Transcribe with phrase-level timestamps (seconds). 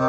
[0.00, 0.08] 好，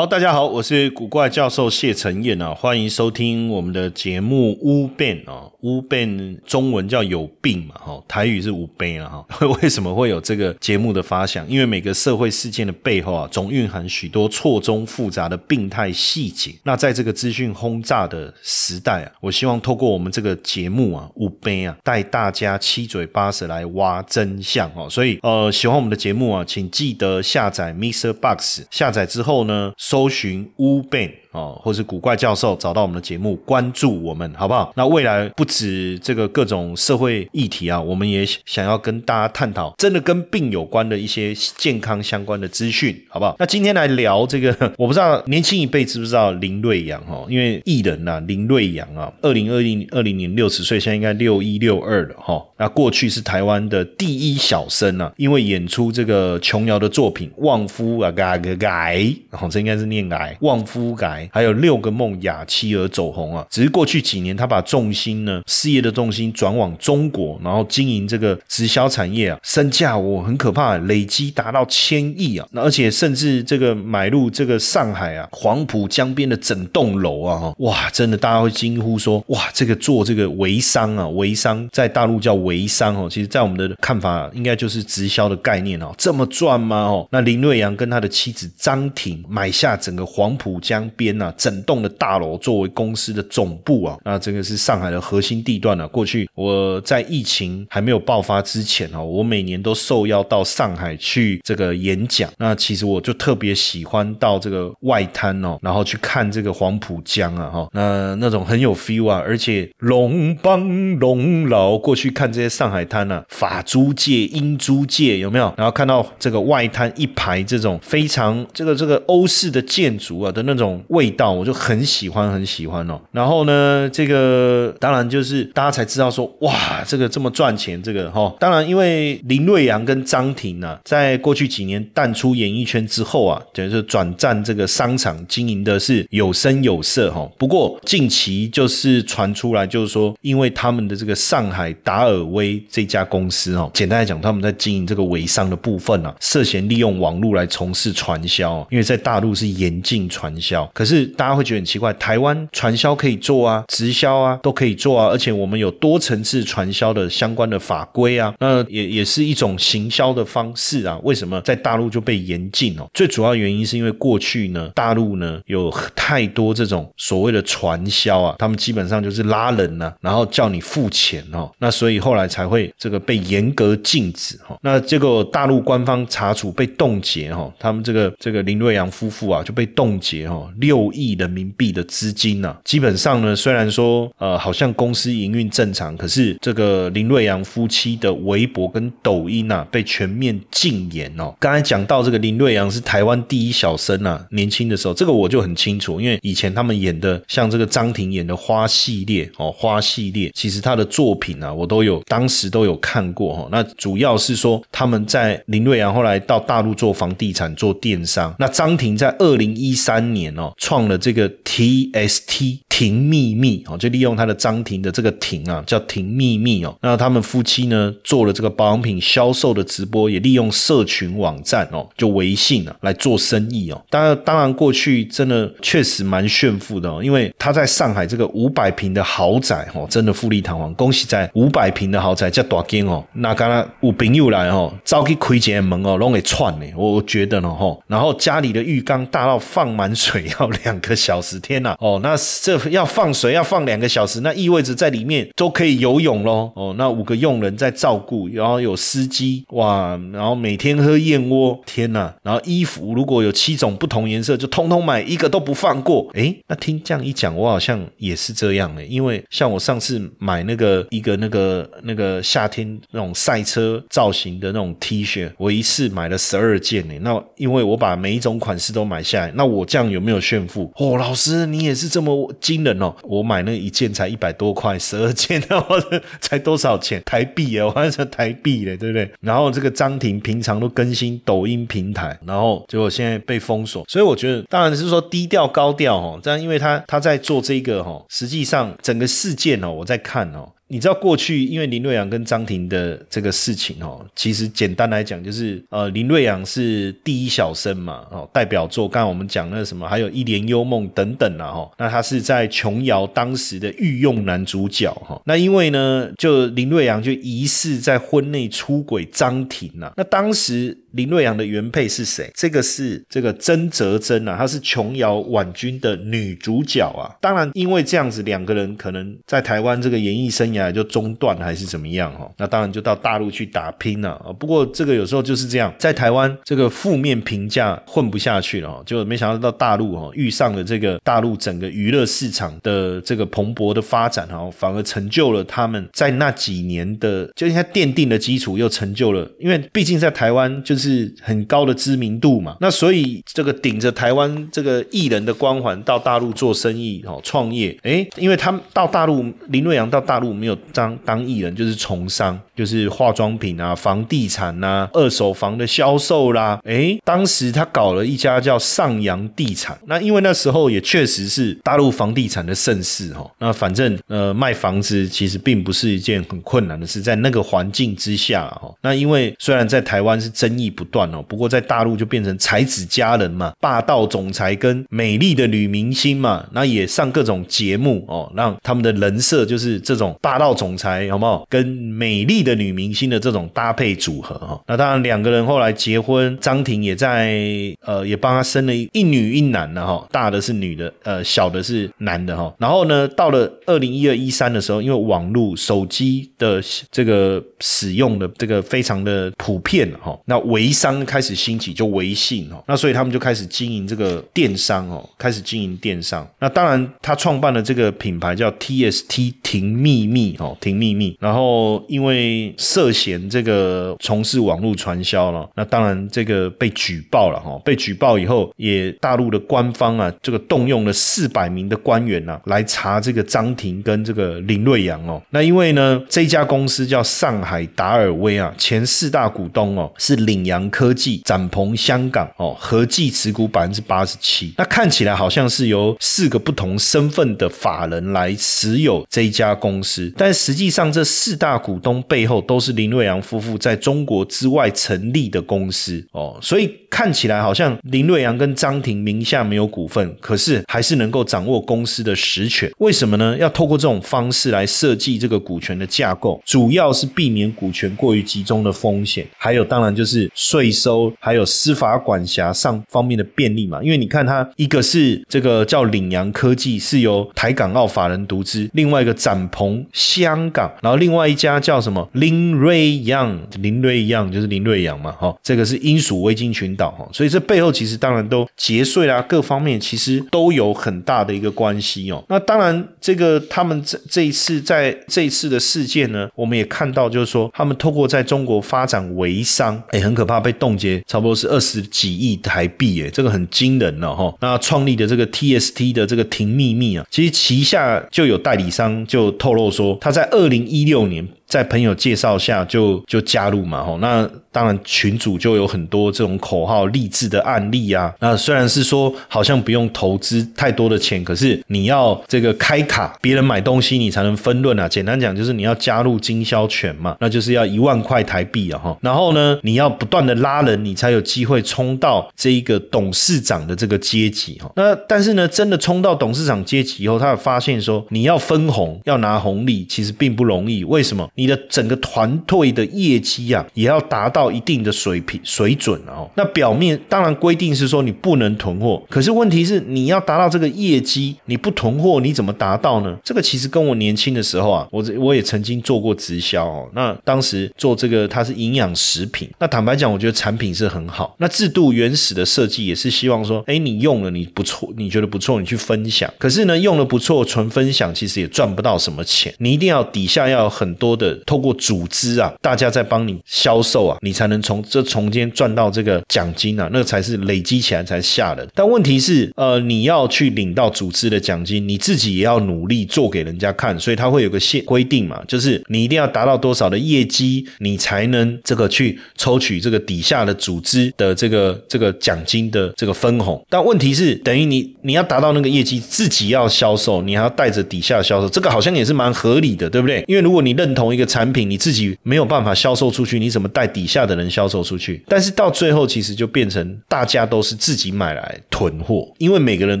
[0.04, 6.08] 大家好，我是古怪教授谢承彦啊，欢迎收听我们的节目《乌变》啊，《乌变》
[6.46, 9.46] 中文叫有病嘛，哈，台语是无悲啊，哈。
[9.62, 11.48] 为什么会有这个节目的发想？
[11.48, 16.54] 因为每个社会事件的背后啊，总蕴含许多错综复杂的病态细节。
[16.62, 24.88] 那在这个资讯轰炸的时代啊，我希望透过我们这个节目啊，《乌悲》啊，带大家七嘴八舌来挖真相哦。
[24.88, 28.12] 所以，呃，喜欢我们的节目啊，请记得下载 Mr.
[28.12, 29.72] Box，下载之后呢。
[29.76, 34.72] 搜寻乌变哦，或是古怪教授，找到我们的节目，关注我们，好不好？
[34.76, 43.34] 那未来不止这个各种社会议题啊，我们也想要跟大家探讨真的跟病有关的一些健康相关的资讯，好不好？
[43.40, 47.26] 那今天来聊这个， 我不知道年轻一辈知不知道林瑞阳哈？
[47.28, 52.40] 因为艺人呐，林瑞阳啊，二零二零二零年六十岁，现在应该六一六二了哈。
[52.56, 58.96] 那过去是台湾的第一小生啊，因为演出这个琼瑶的作品《旺夫啊嘎嘎改》，
[59.32, 61.22] 哦，这应该是念改《旺夫改》。
[61.32, 86.76] 还有六个梦雅妻而走红啊，只是过去几年他把重心呢，事业的重心转往中国，然后经营这个直销产业啊，身价我很可怕，累积达到千亿啊，而且甚至这个买入这个上海啊黄浦江边的整栋楼啊，哇，真的大家会惊呼说，哇，这个做这个微商啊，微商在大陆叫微商哦，其实在我们的看法应该就是直销的概念哦，这么赚吗？
[86.86, 91.13] 哦，那林瑞阳跟他的妻子张婷买下整个黄浦江边。
[91.14, 95.86] 那整栋的大楼作为公司的总部啊，那这个是上海的核心地段啊。
[95.86, 102.30] 过去我在疫情还没有爆发之前哦，我每年都受邀到上海去这个演讲。
[102.38, 115.54] 那其实我就特别喜欢到这个外滩哦，然后去看这个黄浦江啊哈，那那种很有 feel 啊，而且龙邦龙劳过去看这些上海滩啊，法租界、英租界有没有？
[115.56, 121.03] 然后看到这个外滩一排这种非常这个这个欧式的建筑啊的那种味。
[121.04, 137.30] 味道我就很喜欢很喜欢哦，然后呢，这个当然就是大家才知道说哇，这个这么赚钱，这个哈，当然因为林瑞阳跟张庭呢，在过去几年淡出演艺圈之后啊，等于是转战这个商场经营的是有声有色哈。
[137.36, 150.93] 不过近期就是传出来，就是说因为他们的这个上海达尔威这家公司哦，简单来讲，他们在经营这个微商的部分啊，涉嫌利用网络来从事传销，因为在大陆是严禁传销，可是。
[150.94, 160.98] 是大家会觉得很奇怪，台湾传销可以做啊，直销啊都可以做啊，而且我们有多层次传销的相关的法规啊，那也也是一种行销的方式啊。
[161.02, 162.86] 为什么在大陆就被严禁哦？
[162.94, 174.56] 最主要原因是因为过去呢，大陆呢有太多这种所谓的传销啊，他们基本上就是拉人呢，然后叫你付钱哦，那所以后来才会这个被严格禁止哈。
[174.62, 180.83] 那结果大陆官方查处被冻结哈，他们这个这个林瑞阳夫妇啊就被冻结哈六。
[180.92, 182.56] 亿人民币的资金呢？
[182.64, 191.34] 基本上呢，虽然说呃，好像公司营运正常，可是这个林瑞阳夫妻的微博跟抖音啊，被全面禁言哦。
[191.38, 203.48] 刚才讲到这个林瑞阳是台湾第一小生啊，年轻的时候，这个我就很清楚，因为以前他们演的像这个张庭演的花系列哦，花系列，其实他的作品啊，我都有当时都有看过哈。
[203.50, 210.52] 那主要是说他们在林瑞阳后来到大陆做房地产做电商，那张庭在二零一三年哦。
[210.64, 216.76] 创了这个 TST 婷秘密哦，就利用他的张庭的这个庭啊，叫婷秘密哦。
[216.82, 223.80] 那他们夫妻呢，做了这个保养品销售的直播，也利用社群网站哦，就微信啊来做生意哦。
[223.88, 230.74] 当然，当然过去真的确实蛮炫富的哦，因为他在上海这个五百平的豪宅哦，真的富丽堂皇。
[230.74, 236.66] 恭喜在五百平的豪宅叫大金哦，那刚刚有朋友来哦，早去开间门哦，拢给串呢。
[236.76, 240.50] 我觉得呢吼，然后家里的浴缸大到放满水要。
[240.64, 241.76] 两个小时，天呐！
[241.78, 246.50] 哦，那这要放水要放两个小时，那意味着在里面都可以游泳喽。
[246.54, 252.12] 哦，那五个佣人在照顾，然后有司机哇，然后每天喝燕窝，天呐！
[252.22, 256.08] 然后衣服如果有七种不同颜色，就通通买，一个都不放过。
[256.14, 266.94] 诶，那听这样一讲，我好像也是这样诶，因为像我上次买那个一个那个那个夏天那种赛车造型的那种 T 恤，我一次买了十二件呢。
[267.00, 270.70] 那因为我把每一种款式都买下来，那我这样有没有炫富？
[270.76, 272.94] 哦，老师，你也是这么精惊人哦！
[273.02, 275.76] 我买那一件才一百多块，十二件的话
[276.20, 277.64] 才多少钱台币耶？
[277.64, 279.10] 我还成台币嘞，对不对？
[279.20, 290.48] 然后这个张婷平常都更新抖音平台，然后结果现在被封锁，所以我觉得当然是说低调高调哦，这样因为他他在做这个哦，实际上整个事件哦，我在看哦。
[290.74, 310.76] 你知道过去因为林瑞阳跟张庭的这个事情哦，其实简单来讲就是呃林瑞阳是第一小生嘛哦，代表作刚才我们讲那什么，还有一帘幽梦等等啊哈，那他是在琼瑶当时的御用男主角哈，那因为呢就林瑞阳就疑似在婚内出轨张庭啊，那当时。
[310.94, 312.30] 林瑞阳的原配是谁？
[312.34, 317.10] 这个是这个曾泽珍啊，她是琼瑶婉君的女主角啊。
[317.20, 322.30] 当然，因为这样子，两个人可能在台湾这个演艺生涯就中断还是怎么样哈。
[322.38, 324.32] 那当然就到大陆去打拼了啊。
[324.38, 340.83] 不过这个有时候就是这样，在台湾这个负面评价混不下去了，就没想到到大陆哈遇上了这个大陆整个娱乐市场的这个蓬勃的发展哈，反而成就了他们在那几年的就应该奠定的基础，又成就了，因为毕竟在台湾就是。
[340.84, 342.56] 是很高的知名度嘛？
[342.60, 356.60] 那所以这个顶着台湾这个艺人的光环到大陆做生意哦，创业哎，因为他们到大陆林瑞阳到大陆没有当当艺人，就是从商，就是化妆品啊、房地产呐、二手房的销售啦。
[356.64, 363.26] 哎，当时他搞了一家叫上扬地产，那因为那时候也确实是大陆房地产的盛世哈。
[363.38, 368.70] 那反正呃卖房子其实并不是一件很困难的事，在那个环境之下哈。
[368.82, 370.73] 那因为虽然在台湾是争议。
[370.74, 381.46] 不断哦，不过在大陆就变成才子佳人嘛，霸道总裁跟美丽的女明星嘛，那也上各种节目哦，让他们的人设就是这种霸道总裁，好不好？
[381.48, 384.60] 跟美丽的女明星的这种搭配组合哈。
[384.66, 387.40] 那当然两个人后来结婚，张庭也在
[387.84, 392.52] 呃也帮他生了一女一男的哈，大的是女的，呃小的是男的哈。
[392.58, 396.60] 然后呢，到了二零一二一三的时候，因为网络手机的
[396.90, 400.63] 这个使用的这个非常的普遍哈，那唯。
[400.64, 406.26] 微商开始兴起，就微信哦，那所以他们就开始经营这个电商哦，开始经营电商。
[406.38, 411.14] 那当然，他创办的这个品牌叫 TST 停秘密哦，停秘密。
[411.20, 417.60] 然后因为涉嫌这个从事网络传销了，那当然这个被举报了哈。
[417.62, 425.22] 被举报以后，也大陆的官方啊，这个动用了四百名的官员呐，来查这个张庭跟这个林瑞阳哦。
[425.28, 430.64] 那因为呢，这家公司叫上海达尔威啊，前四大股东哦是领洋。
[430.74, 434.52] 科技、展鹏香港哦，合计持股百分之八十七。
[434.58, 452.70] 那看起来好像是由四个不同身份的法人来持有这一家公司，但实际上这四大股东背后都是林瑞阳夫妇在中国之外成立的公司哦，所以看起来好像林瑞阳跟张庭名下没有股份，可是还是能够掌握公司的实权。
[452.78, 453.36] 为什么呢？
[453.36, 460.30] 要透过这种方式来设计这个股权的架构，主要是避免股权过于集中的风险，还有当然就是。
[460.36, 463.82] 税收还有司法管辖上方面的便利嘛？
[463.82, 482.22] 因为你看，它一个是这个叫领洋科技，是由台港澳法人独资；另外一个展鹏香港，然后另外一家叫什么林瑞阳，林瑞阳就是林瑞阳嘛，哈，这个是英属维京群岛哈，所以这背后其实当然都节税啦，各方面其实都有很大的一个关系哦。
[482.28, 490.44] 那当然，这个他们这这一次在这一次的事件呢，我们也看到，就是说他们透过在中国发展微商，哎，很可怕。
[490.44, 494.30] 被冻结差不多是二十几亿台币，哎，这个很惊人了哈。
[494.42, 501.26] 那创立的这个 TST 的这个停秘密啊，其实旗下就有代理商就透露说，他在二零一六年。
[501.46, 508.12] 在朋友介绍下就就加入嘛吼，那当然群主就有很多这种口号励志的案例啊。
[508.20, 514.88] 那虽然是说好像不用投资太多的钱，可是你要这个开卡，别人买东西你才能分润啊。
[514.88, 518.96] 简单讲就是你要加入经销权嘛，那就是要一万块台币啊哈。
[519.00, 524.70] 然后呢，你要不断的拉人，你才有机会冲到这一个董事长的这个阶级哈。
[524.76, 530.82] 那但是呢，真的冲到董事长阶级以后，他发现说你要分红要拿红利，其实并不容易。
[530.84, 531.28] 为什么？
[531.34, 536.30] 你的整个团队的业绩啊，也要达到一定的水平水准哦。
[536.36, 543.16] 那表面当然规定是说你不能囤货，可是问题是你要达到这个业绩，你不囤货你怎么达到呢？
[543.24, 546.88] 这个其实跟我年轻的时候啊，我我也曾经做过直销哦。
[546.94, 551.34] 那当时做这个它是营养食品，那坦白讲，我觉得产品是很好。
[551.38, 556.32] 那制度原始的设计也是希望说，哎，你用了你不错，你觉得不错，你去分享。
[556.38, 559.52] 可是呢，用了不错，纯分享其实也赚不到什么钱。
[559.58, 561.23] 你一定要底下要有很多的。
[561.46, 568.68] 透过组织啊，大家在帮你销售啊，你才能从这从间赚到这个奖金啊，那才是累积起来才吓人。
[568.74, 583.64] 但问题是，呃，你要去领到组织的奖金，你自己也要努力做给人家看，所以他会有个限规定嘛，就是你一定要达到多少的业绩，你才能这个去抽取这个底下的组织的这个这个奖金的这个分红。
[583.68, 590.24] 但问题是，等于你你要达到那个业绩，自己要销售，你还要带着底下销售，这个好像也是蛮合理的，对不对？
[590.26, 595.22] 因为如果你认同一个产品，你自己没有办法销售出去，你怎么带底下的人销售出去？
[595.28, 600.00] 但是到最后，其实就变成大家都是自己买来囤货，因为每个人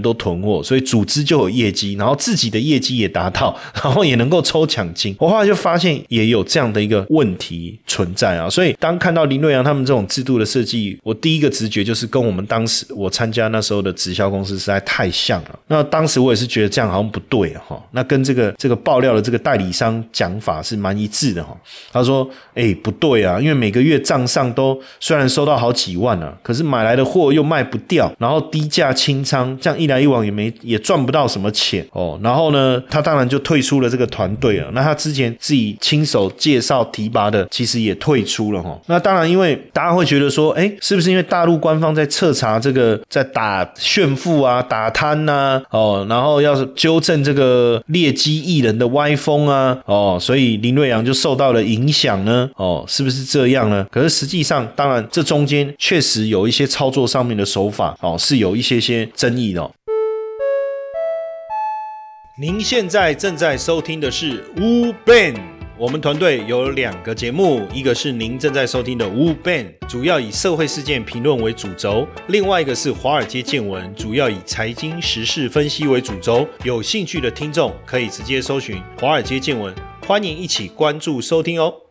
[0.02, 5.14] 都囤货，所以组织就有业绩，然后自己的业绩也达到， 然后也能够抽奖金。
[5.18, 15.58] 我后来就发现也有这样的一个问题存在啊，所以当看到林瑞阳他们这种制度的设计，我第一个直觉就是跟我们当时我参加那时候的直销公司实在太像了。
[15.68, 21.56] 那当时我也是觉得这样好像不对哈，那跟这个这个爆料的这个代理商讲法是蛮一致的哈。
[21.92, 32.18] 他说：“哎，不对啊，因为每个月账上都虽然收到好几万啊，可是买来的货又卖不掉，然后低价清仓，这样一来一往也没也赚不到什么钱哦。
[32.22, 34.70] 然后呢，他当然就退出了这个团队了。
[34.72, 38.78] 那他之前自己亲手介绍提拔的，其实也退出了哈。
[38.86, 52.50] 那当然，因为大家会觉得说，哎，是不是因为大陆官方在彻查这个，在打炫富啊、打贪呐，哦，然后要是纠正这个劣迹艺人的歪风啊，哦，所以林瑞就受到了影响呢？
[52.56, 53.86] 哦，是不是这样呢？
[53.90, 59.70] 可是实际上，当然这中间确实有一些操作上面的手法哦，是有一些些争议的。
[62.36, 65.36] 您现在正在收听的是 Wu Ben，
[65.78, 76.44] 我们团队有两个节目，一个是您正在收听的 Wu Ben，主要以社会事件评论为主轴；另外一个是华尔街见闻，主要以财经时事分析为主轴。
[76.64, 79.72] 有兴趣的听众可以直接搜寻华尔街见闻，
[80.06, 81.83] 欢迎一起关注收听哦。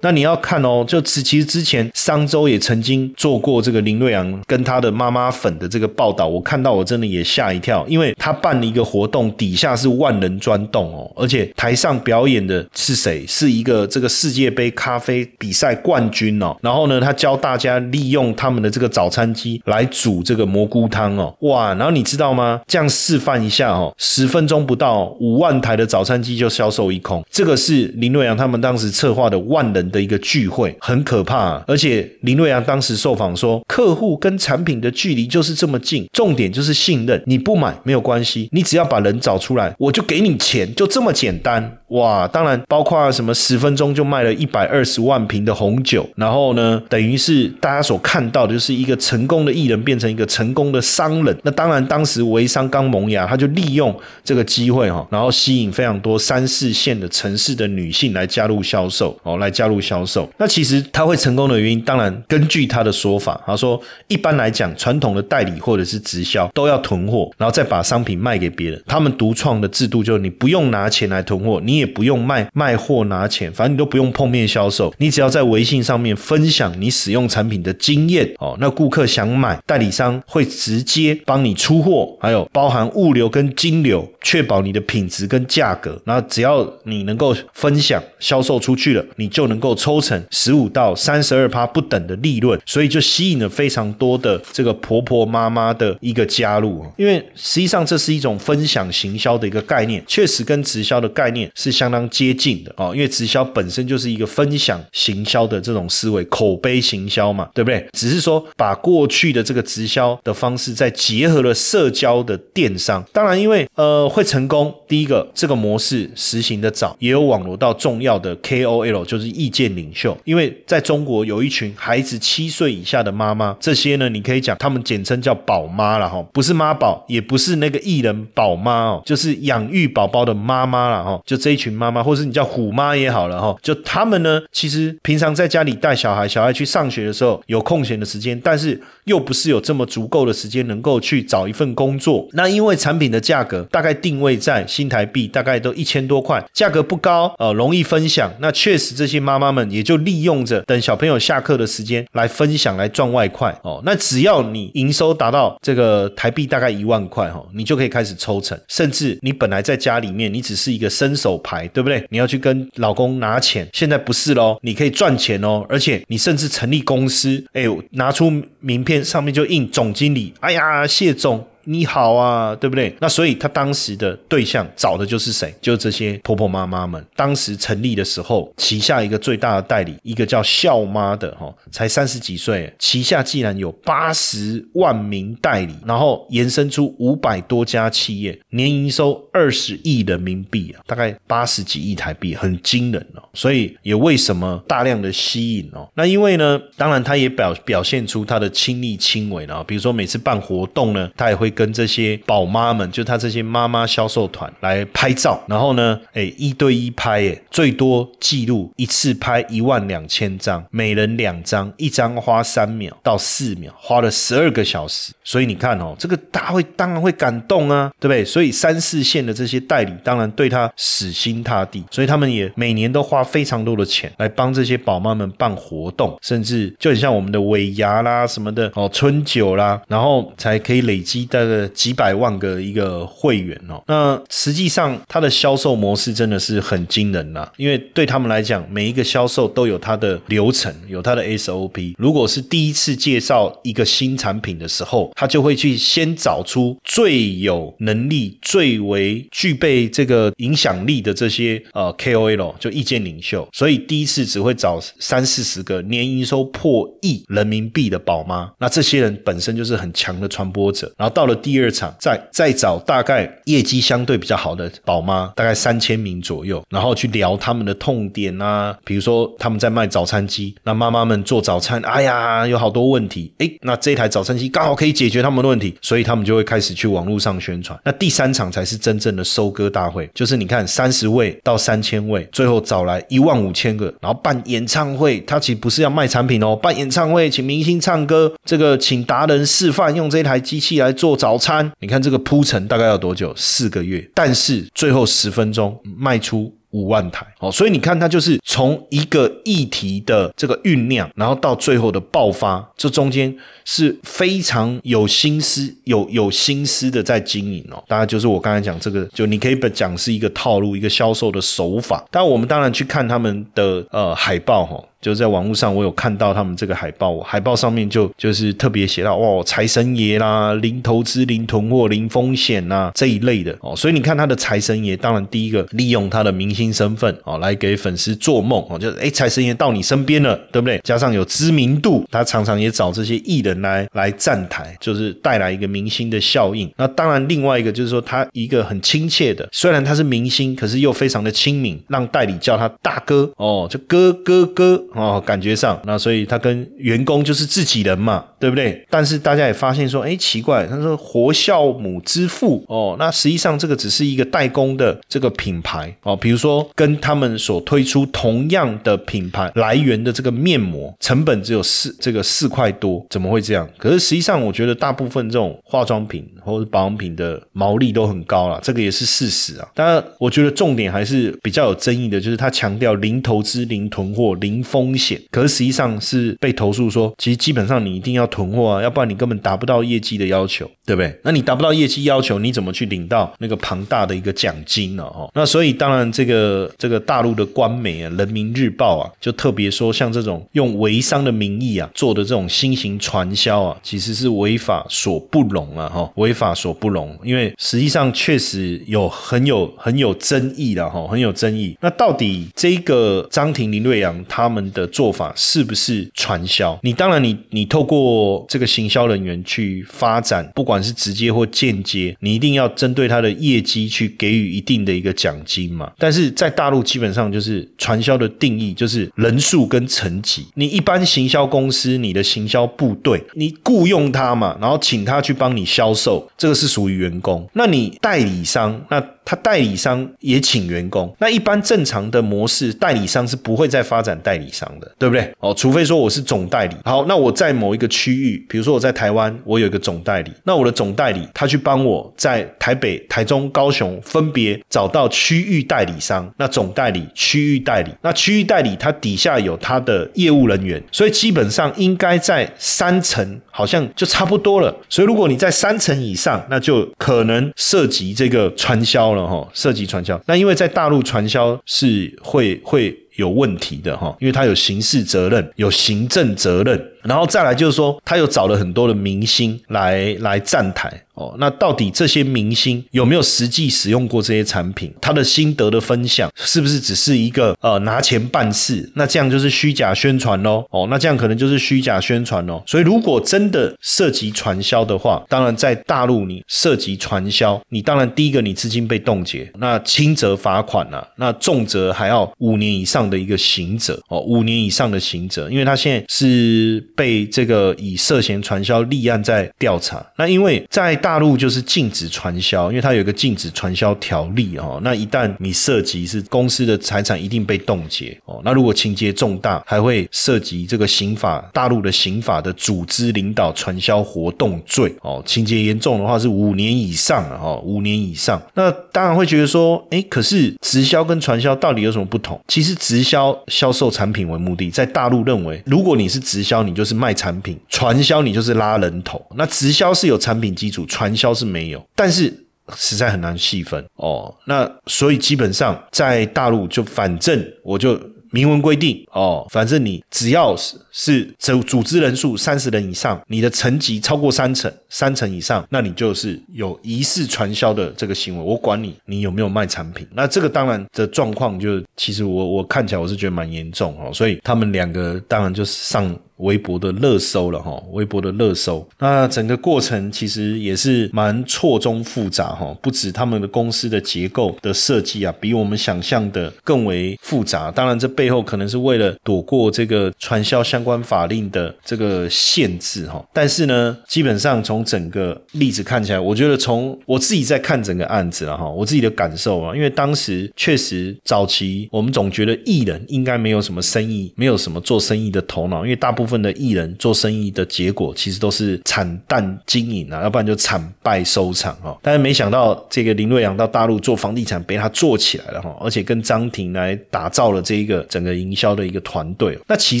[0.02, 13.24] 那你要看哦，就此其实之前商周也曾经做过这个林瑞阳跟他的妈妈粉的这个报道，我看到我真的也吓一跳，因为他办了一个活动，底下是万人钻洞哦，而且台上表演的是谁？
[13.28, 21.72] 是一个这个世界杯咖啡比赛冠军哦，然后呢，他教大家利用他们的这个早餐机来煮这个蘑菇汤哦，哇！
[21.74, 22.60] 然后你知道吗？
[22.66, 29.91] 这样示范一下哦，十分钟不到，五万台的早餐机就销售一空，这个是林瑞阳他们当时策划的万人。
[29.92, 37.22] 的一个聚会很可怕，而且林瑞阳当时受访说，客户跟产品的距离就是这么近，重点就是信任。
[37.26, 41.78] 你不买没有关系，你只要把人找出来，我就给你钱，就这么简单。
[41.88, 51.36] 哇，当然包括什么十分钟就卖了一百二十万瓶的红酒，然后呢，等于是大家所看到的就是一个成功的艺人变成一个成功的商人。
[51.42, 53.94] 那当然，当时微商刚萌芽，他就利用
[54.24, 59.81] 这个机会哈，然后吸引非常多三四线的城市的女性来加入销售哦，来加入。
[59.82, 68.80] 销售，那其实他会成功的原因，当然根据他的说法，他说一般来讲，传统的代理或者是直销都要囤货，然后再把商品卖给别人。
[68.86, 86.00] 他们独创的制度就是你不用拿钱来囤货，你也不用卖卖货拿钱，反正你都不用碰面销售，你只要在微信上面分享你使用产品的经验哦，那顾客想买，代理商会直接帮你出货，还有包含物流跟金流，确保你的品质跟价格。
[86.04, 89.71] 那只要你能够分享销售出去了，你就能够。
[89.74, 96.84] 抽成十五到三十二趴不等的利润，所以就吸引了非常多的这个婆婆妈妈的一个加入。
[96.96, 102.92] 因为实际上这是一种分享行销的一个概念，确实跟直销的概念是相当接近的哦。
[102.94, 107.86] 因为直销本身就是一个分享行销的这种思维，口碑行销嘛，对不对？
[107.92, 113.04] 只是说把过去的这个直销的方式再结合了社交的电商。
[113.12, 119.61] 当然，因为呃会成功，第一个这个模式实行的早，也有网络到重要的 KOL，就是意见。
[119.62, 149.51] 见领袖，因为在中国有一群孩子七岁以下的妈妈，这些呢，你可以讲他们简称叫宝妈了哈，不是妈宝，也不是那个艺人宝妈哦，就是养育宝宝的妈妈了哈，就这一群妈妈，或是你叫虎妈也好了哈，就他们呢，其实平常在家里带小孩，小孩去上学的时候有空闲的时间，但是又不是有这么足够的时间能够去找一份工作，那因为产品的价格大概定位在新台币大概都一千多块，价格不高，呃，容易分享，那确实这些妈妈。
[149.52, 153.82] 他们也就利用着等小朋友下课的时间来分享来赚外快哦。
[153.84, 158.58] 那只要你营收达到这个台币大概一万块哈，你就可以开始抽成。
[158.68, 162.02] 甚至你本来在家里面，你只是一个伸手牌，对不对？
[162.08, 165.62] 你要去跟老公拿钱，现在不是喽，你可以赚钱哦。
[165.68, 171.46] 而且你甚至成立公司，哎，拿出名片上面就印总经理，哎呀，谢总。
[171.64, 172.94] 你好啊，对不对？
[173.00, 175.54] 那所以他当时的对象找的就是谁？
[175.60, 177.04] 就这些婆婆妈妈们。
[177.14, 193.22] 当时成立的时候，旗下一个最大的代理，一个叫孝妈的哈，才三十几岁，旗下竟然有八十万名代理，然后延伸出五百多家企业，年营收二十亿人民币啊，大概八十几亿台币，很惊人哦。
[193.34, 195.88] 所以也为什么大量的吸引哦？
[195.94, 215.12] 那因为呢，当然他也表表现出他的亲力亲为了，比如说每次办活动呢，他也会跟这些宝妈们，就他这些妈妈销售团来拍照，然后呢，哎，一对一拍，哎，最多记录一次拍一万两千张，每人两张，一张花三秒到四秒，花了十二个小时。
[215.24, 218.24] 所以你看哦，这个大会当然会感动啊，对不对？
[218.24, 233.82] 所以三四线的这些代理当然对他死心塌地，所以他们也每年都花非常多的钱来帮这些宝妈们办活动，甚至就很像我们的尾牙啦什么的哦，春酒啦，然后才可以累积的概几百万个一个会员哦。
[233.86, 241.94] 那实际上它的销售模式真的是很惊人呐，因为对他们来讲，每一个销售都有它的流程，有它的 SOP。
[241.98, 253.48] 如果是第一次介绍一个新产品的时候，他就会去先找出最有能力、最为具备这个影响力的这些呃 KOL，就意见领袖。
[253.52, 260.92] 所以第一次只会找三四十个年营收破亿人民币的宝妈，那这些人本身就是很强的传播者。
[260.96, 274.92] 然后到了第二场，再再找大概业绩相对比较好的宝妈，大概三千名左右，然后去聊他们的痛点啊，比如说他们在卖早餐机，那妈妈们做早餐，哎呀，有好多问题，哎，那这台早餐机刚好可以。
[274.92, 277.76] 解决他们的问题，所以他们就会开始去网络上宣传。
[277.82, 285.18] 那第三场才是真正的收割大会，就是你看三十位到三千位，最后找来一万五千个，然后办演唱会。
[285.20, 291.70] 他其实不是要卖产品哦，办演唱会请明星唱歌，这个请达人示范用这台机器来做早餐。
[291.78, 293.32] 你看这个铺陈大概要多久？
[293.36, 296.52] 四个月，但是最后十分钟卖出。
[296.72, 303.36] 五万台，哦，所以你看，它就是从一个议题的这个酝酿，然后到最后的爆发，这中间
[303.66, 307.84] 是非常有心思、有有心思的在经营哦。
[307.86, 312.02] 当然，就是我刚才讲这个，就你可以讲是一个套路，一个销售的手法。
[312.10, 314.82] 但我们当然去看他们的呃海报，哈。
[315.02, 323.74] 就在网络上，我有看到他们这个海报，海报上面就就是特别写到哇，财神爷啦，零投资、零囤货、零风险呐这一类的哦。
[323.74, 330.80] 所以你看他的财神爷，当然第一个利用他的明星身份哦，来给粉丝做梦哦，就是哎，财神爷到你身边了，对不对？
[330.84, 336.72] 加上有知名度，他常常也找这些艺人来来站台，就是带来一个明星的效应。
[336.76, 344.80] 那当然，另外一个就是说，他一个很亲切的，虽然他是明星，可是又非常的亲民，让代理叫他大哥哦，就哥哥哥。
[344.94, 348.84] 哦，感觉上，那所以他跟员工就是自己人嘛，对不对？
[348.90, 363.66] 但是大家也发现说，哎，奇怪，他说活孝母之父哦，那实际上这个只是一个代工的这个品牌哦，比如说跟他们所推出同样的品牌来源的这个面膜，成本只有四这个四块多，怎么会这样？
[363.78, 369.68] 可是实际上，我觉得大部分这种化妆品或者保养品的毛利都很高了，这个也是事实啊。
[369.74, 374.82] 当然，我觉得重点还是比较有争议的，就是他强调零投资、零囤货、零风。
[374.82, 381.14] 风险，可是实际上是被投诉说，其实基本上你一定要囤货啊，要不然你根本达不到业绩的要求，对不对？
[381.22, 385.02] 那你达不到业绩要求，你怎么去领到那个庞大的一个奖金呢？
[385.04, 401.76] 哦，那所以当然这个这个大陆的官媒啊，《人民日报》啊，就特别说，像这种用微商的名义啊做的这种新型传销啊，其实是违法所不容啊，哈，违法所不容，因为实际上确实有很有很有争议的哈，很有争议。
[401.82, 404.62] 那到底这个张庭林瑞阳他们？
[404.72, 406.78] 的做法是不是传销？
[406.82, 407.98] 你当然，你你透过
[408.48, 415.92] 这个行销人员去发展，不管是直接或间接，你一定要针对他的业绩去给予一定的一个奖金嘛。
[415.98, 420.46] 但是在大陆，基本上就是传销的定义就是人数跟层级。
[420.54, 427.48] 你一般行销公司，你的行销部队，你雇佣他嘛，然后请他去帮你销售，这个是属于员工。
[427.52, 431.14] 那你代理商，那他代理商也请员工。
[431.20, 434.68] 那一般正常的模式，代理商是不会再发展代理商。
[434.80, 435.32] 的对不对？
[435.40, 436.74] 哦，除非说我是总代理。
[436.84, 440.30] 好，那我在某一个区域，比如说我在台湾，我有一个总代理。
[440.44, 446.32] 那我的总代理他去帮我在台北、台中、高雄分别找到区域代理商。
[446.38, 454.74] 那总代理、区域代理，那区域代理他底下有他的业务人员，所以基本上应该在三层，好像就差不多了。
[454.88, 460.20] 所以如果你在三层以上，那就可能涉及这个传销了哈，涉及传销。
[460.26, 462.96] 那因为在大陆传销是会会。
[463.16, 471.02] 有问题的哈，因为他有刑事责任，有行政责任然后再来就是说，他又找了很多的明星来来站台。
[471.14, 474.90] 哦，那到底这些明星有没有实际使用过这些产品？
[474.98, 478.90] 他的心得的分享是不是只是一个呃拿钱办事？
[478.94, 480.64] 那这样就是虚假宣传喽。
[480.70, 482.62] 哦，那这样可能就是虚假宣传喽。
[482.66, 500.04] 所以如果真的涉及传销的话，当然在大陆你涉及传销，你当然第一个你资金被冻结，那轻则罚款了，那重则还要五年以上的一个刑责哦，五年以上的刑责，因为他现在是被这个以涉嫌传销立案在调查。
[500.16, 504.80] 那因为在大陆就是禁止传销，因为它有一个禁止传销条例哦。
[504.82, 508.40] 那一旦你涉及是公司的财产，一定被冻结哦。
[508.44, 515.22] 那如果情节重大，还会涉及这个刑法，大陆的刑法的组织领导传销活动罪哦。
[515.26, 518.40] 情节严重的话是五年以上哦，五年以上。
[518.54, 522.40] 那当然会觉得说，哎，可是直销跟传销到底有什么不同？
[522.48, 529.24] 其实直销销售产品为目的，在大陆认为，如果你是直销，你就就是卖产品；传销你就是拉人头。
[529.36, 530.84] 那直销是有产品基础。
[530.86, 532.32] 传销是没有，但是
[532.74, 534.34] 实在很难细分哦。
[534.46, 537.98] 那所以基本上在大陆就反正我就
[538.32, 550.06] 明文规定哦，反正你只要是是组组织人数三十人以上，你的层级超过三层三层以上，那你就是有疑似传销的这个行为，我管你你有没有卖产品。
[550.12, 556.14] 那这个当然的状况就其实我我看起来我是觉得蛮严重哦，所以他们两个当然就是上。
[556.42, 567.70] 微博的热搜了哈，微博的热搜，那整个过程其实也是蛮错综复杂哈，不止他们的公司的结构的设计啊，比我们想象的更为复杂。
[567.70, 573.24] 当然，这背后可能是为了躲过这个传销相关法令的这个限制哈。
[573.32, 586.31] 但是呢，基本上从整个例子看起来，我觉得从我自己在看整个案子了哈，我自己的感受啊，因为当时确实早期我们总觉得艺人应该没有什么生意，没有什么做生意的头脑，因为大部分。
[586.32, 591.98] 份的艺人做生意的结果，其实都是惨淡经营啊，要不然就惨败收场哦。
[592.02, 599.58] 但是没想到，这个林瑞阳到大陆做房地产，被他做起来了哈，而且跟张庭来打造了这一个整个营销的一个团队。
[599.68, 600.00] 那其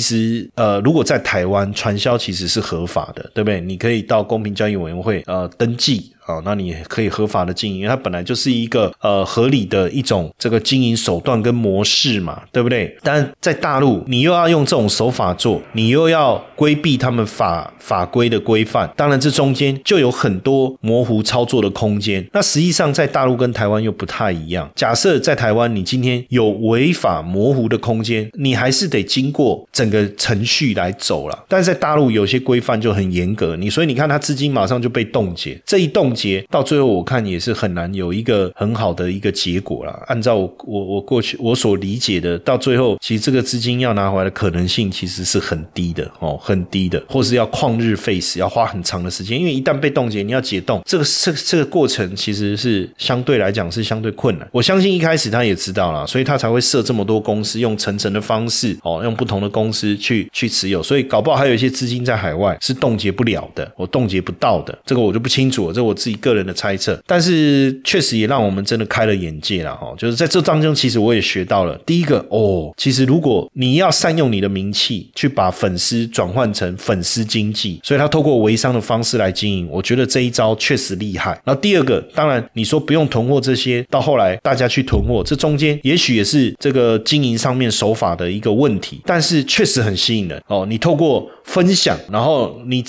[0.00, 3.60] 实呃，如果在台湾传销其实是合法的，对不对？
[3.60, 6.11] 你可以到公平交易委员会呃登记。
[6.26, 12.96] 哦，那你可以合法的经营，因为它本来就是一个呃合理的一种这个经营手段跟模式嘛，对不对？
[13.02, 22.24] 但在大陆，你又要用这种手法做，你又要规避他们法法规的规范，当然这中间就有很多模糊操作的空间。
[22.32, 24.70] 那实际上在大陆跟台湾又不太一样。
[24.76, 31.44] 假设在台湾，你今天有违法模糊的空间，你还是得经过整个程序来走了。
[31.48, 36.11] 但是在大陆有些规范就很严格，你所以你看他资金马上就被冻结，这一冻。
[36.12, 39.92] 结到最后，我看也是很难有一个很好的一个结果了。
[40.06, 49.38] 按照我我我过去我所理解的，到最后其实这个资金要拿回来的可能性其实是很低的哦，很低的，或是要旷日费时，要花很长的时间。
[49.38, 54.48] 因为一旦被冻结，你要解冻，这个这这个过程其实是相对来讲是相对困难。
[54.52, 60.82] 我相信一开始他也知道了，所以他才会设这么多公司，用层层的方式哦，用不同的公司去去持有。
[60.82, 65.72] 所以搞不好还有一些资金在海外是冻结不了的，我冻结不到的，这个我就不清楚了。
[65.72, 65.92] 这我。
[66.02, 69.94] 自己个人的猜测，但是确实也让我们真的开了眼界了哈。
[69.96, 71.78] 就是在这当中，其实我也学到了。
[71.86, 81.30] 第一个哦，其实如果你要善用你的名气，去把粉丝转换成粉丝经济，所以他透过微商的方式来经营，我觉得这一招确实厉害。
[81.44, 90.66] 然后第二个，当然你说不用囤货这些，到后来大家去囤货，这中间也许也是这个经营上面手法的一个问题，但是确实很吸引人哦。
[90.68, 92.84] 你透过分享，然后你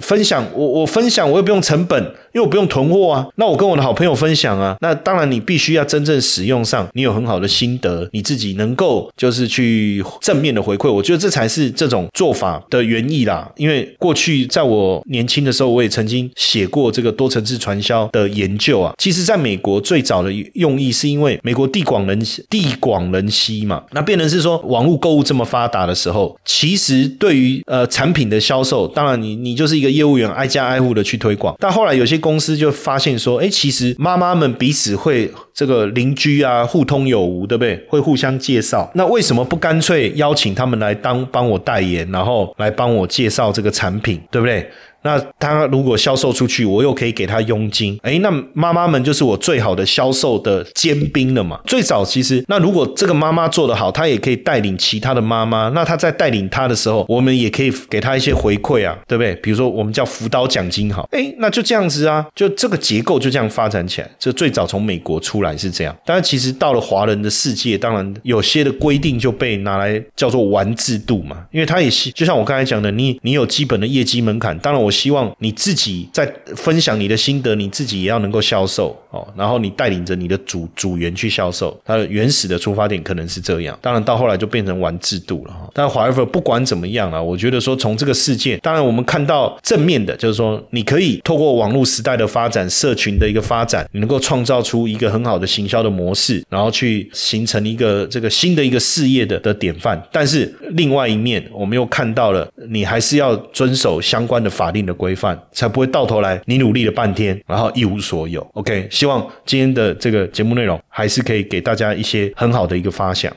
[0.00, 3.26] 分享，我我分享，我又不用成本，因为我不用囤货啊。
[3.36, 4.76] 那我跟我的好朋友分享啊。
[4.82, 10.92] 那当然，你必须要真正使用上，你有很好的心得，你自己能够就是去正面的回馈。
[10.92, 13.50] 我觉得这才是这种做法的原意啦。
[13.56, 18.92] 因为过去在我年轻的时候，我也曾经写过这个多层次传销的研究啊。
[18.98, 22.20] 其实，在美国最早的用意是因为美国地广人
[22.50, 27.86] 地广人稀嘛，那变成是说网络购物这么发达的时候，其实对于呃。
[27.96, 31.54] 产品的销售，当然你你就是一个业务员，挨家挨户的去推广。
[31.58, 37.76] 但后来有些公司就发现说，哎，其实妈妈们彼此会这个邻居啊，互通有无，对不对？
[37.88, 38.90] 会互相介绍。
[38.96, 44.68] 那为什么不干脆邀请他们来当帮我代言，然后来帮我介绍这个产品，对不对？
[45.06, 51.60] 那他如果销售出去，我又可以给他佣金，哎，那妈妈们就是我最好的销售的尖兵了嘛。
[51.64, 55.68] 最早其实，那如果这个妈妈做得好，她也可以带领其他的妈妈。
[55.68, 59.32] 那她在带领她的时候，我们也可以给她一些回馈啊，对不对？
[59.36, 64.10] 比如说我们叫辅导奖金，好，哎，那就这样子啊，就这个结构就这样发展起来。
[64.18, 85.68] 这最早从美国出来是这样，但是其实到了华人的世界，当然有些的规定就被拿来叫做玩制度嘛，因为他也是就像我刚才讲的，你你有基本的业绩门槛，当然我希望你自己在分享你的心得，你自己也要能够销售哦，然后你带领着你的组组员去销售，它的原始的出发点可能是这样，当然到后来就变成玩制度了哈。
[85.74, 100.00] 但华 ever 不管怎么样啊，我觉得说从这个世界，当然我们看到正面的，就是说你可以透过网络时代的发展，社群的一个发展，你能够创造出一个很好的行销的模式，然后去形成一个这个新的一个事业的的典范。
[100.10, 108.40] 但是另外一面，我们又看到了，你还是要遵守相关的法令的规范，才不会到头来你努力了半天，然后一无所有。
[108.54, 113.30] OK，希望今天的这个节目内容还是可以给大家一些很好的一个发想。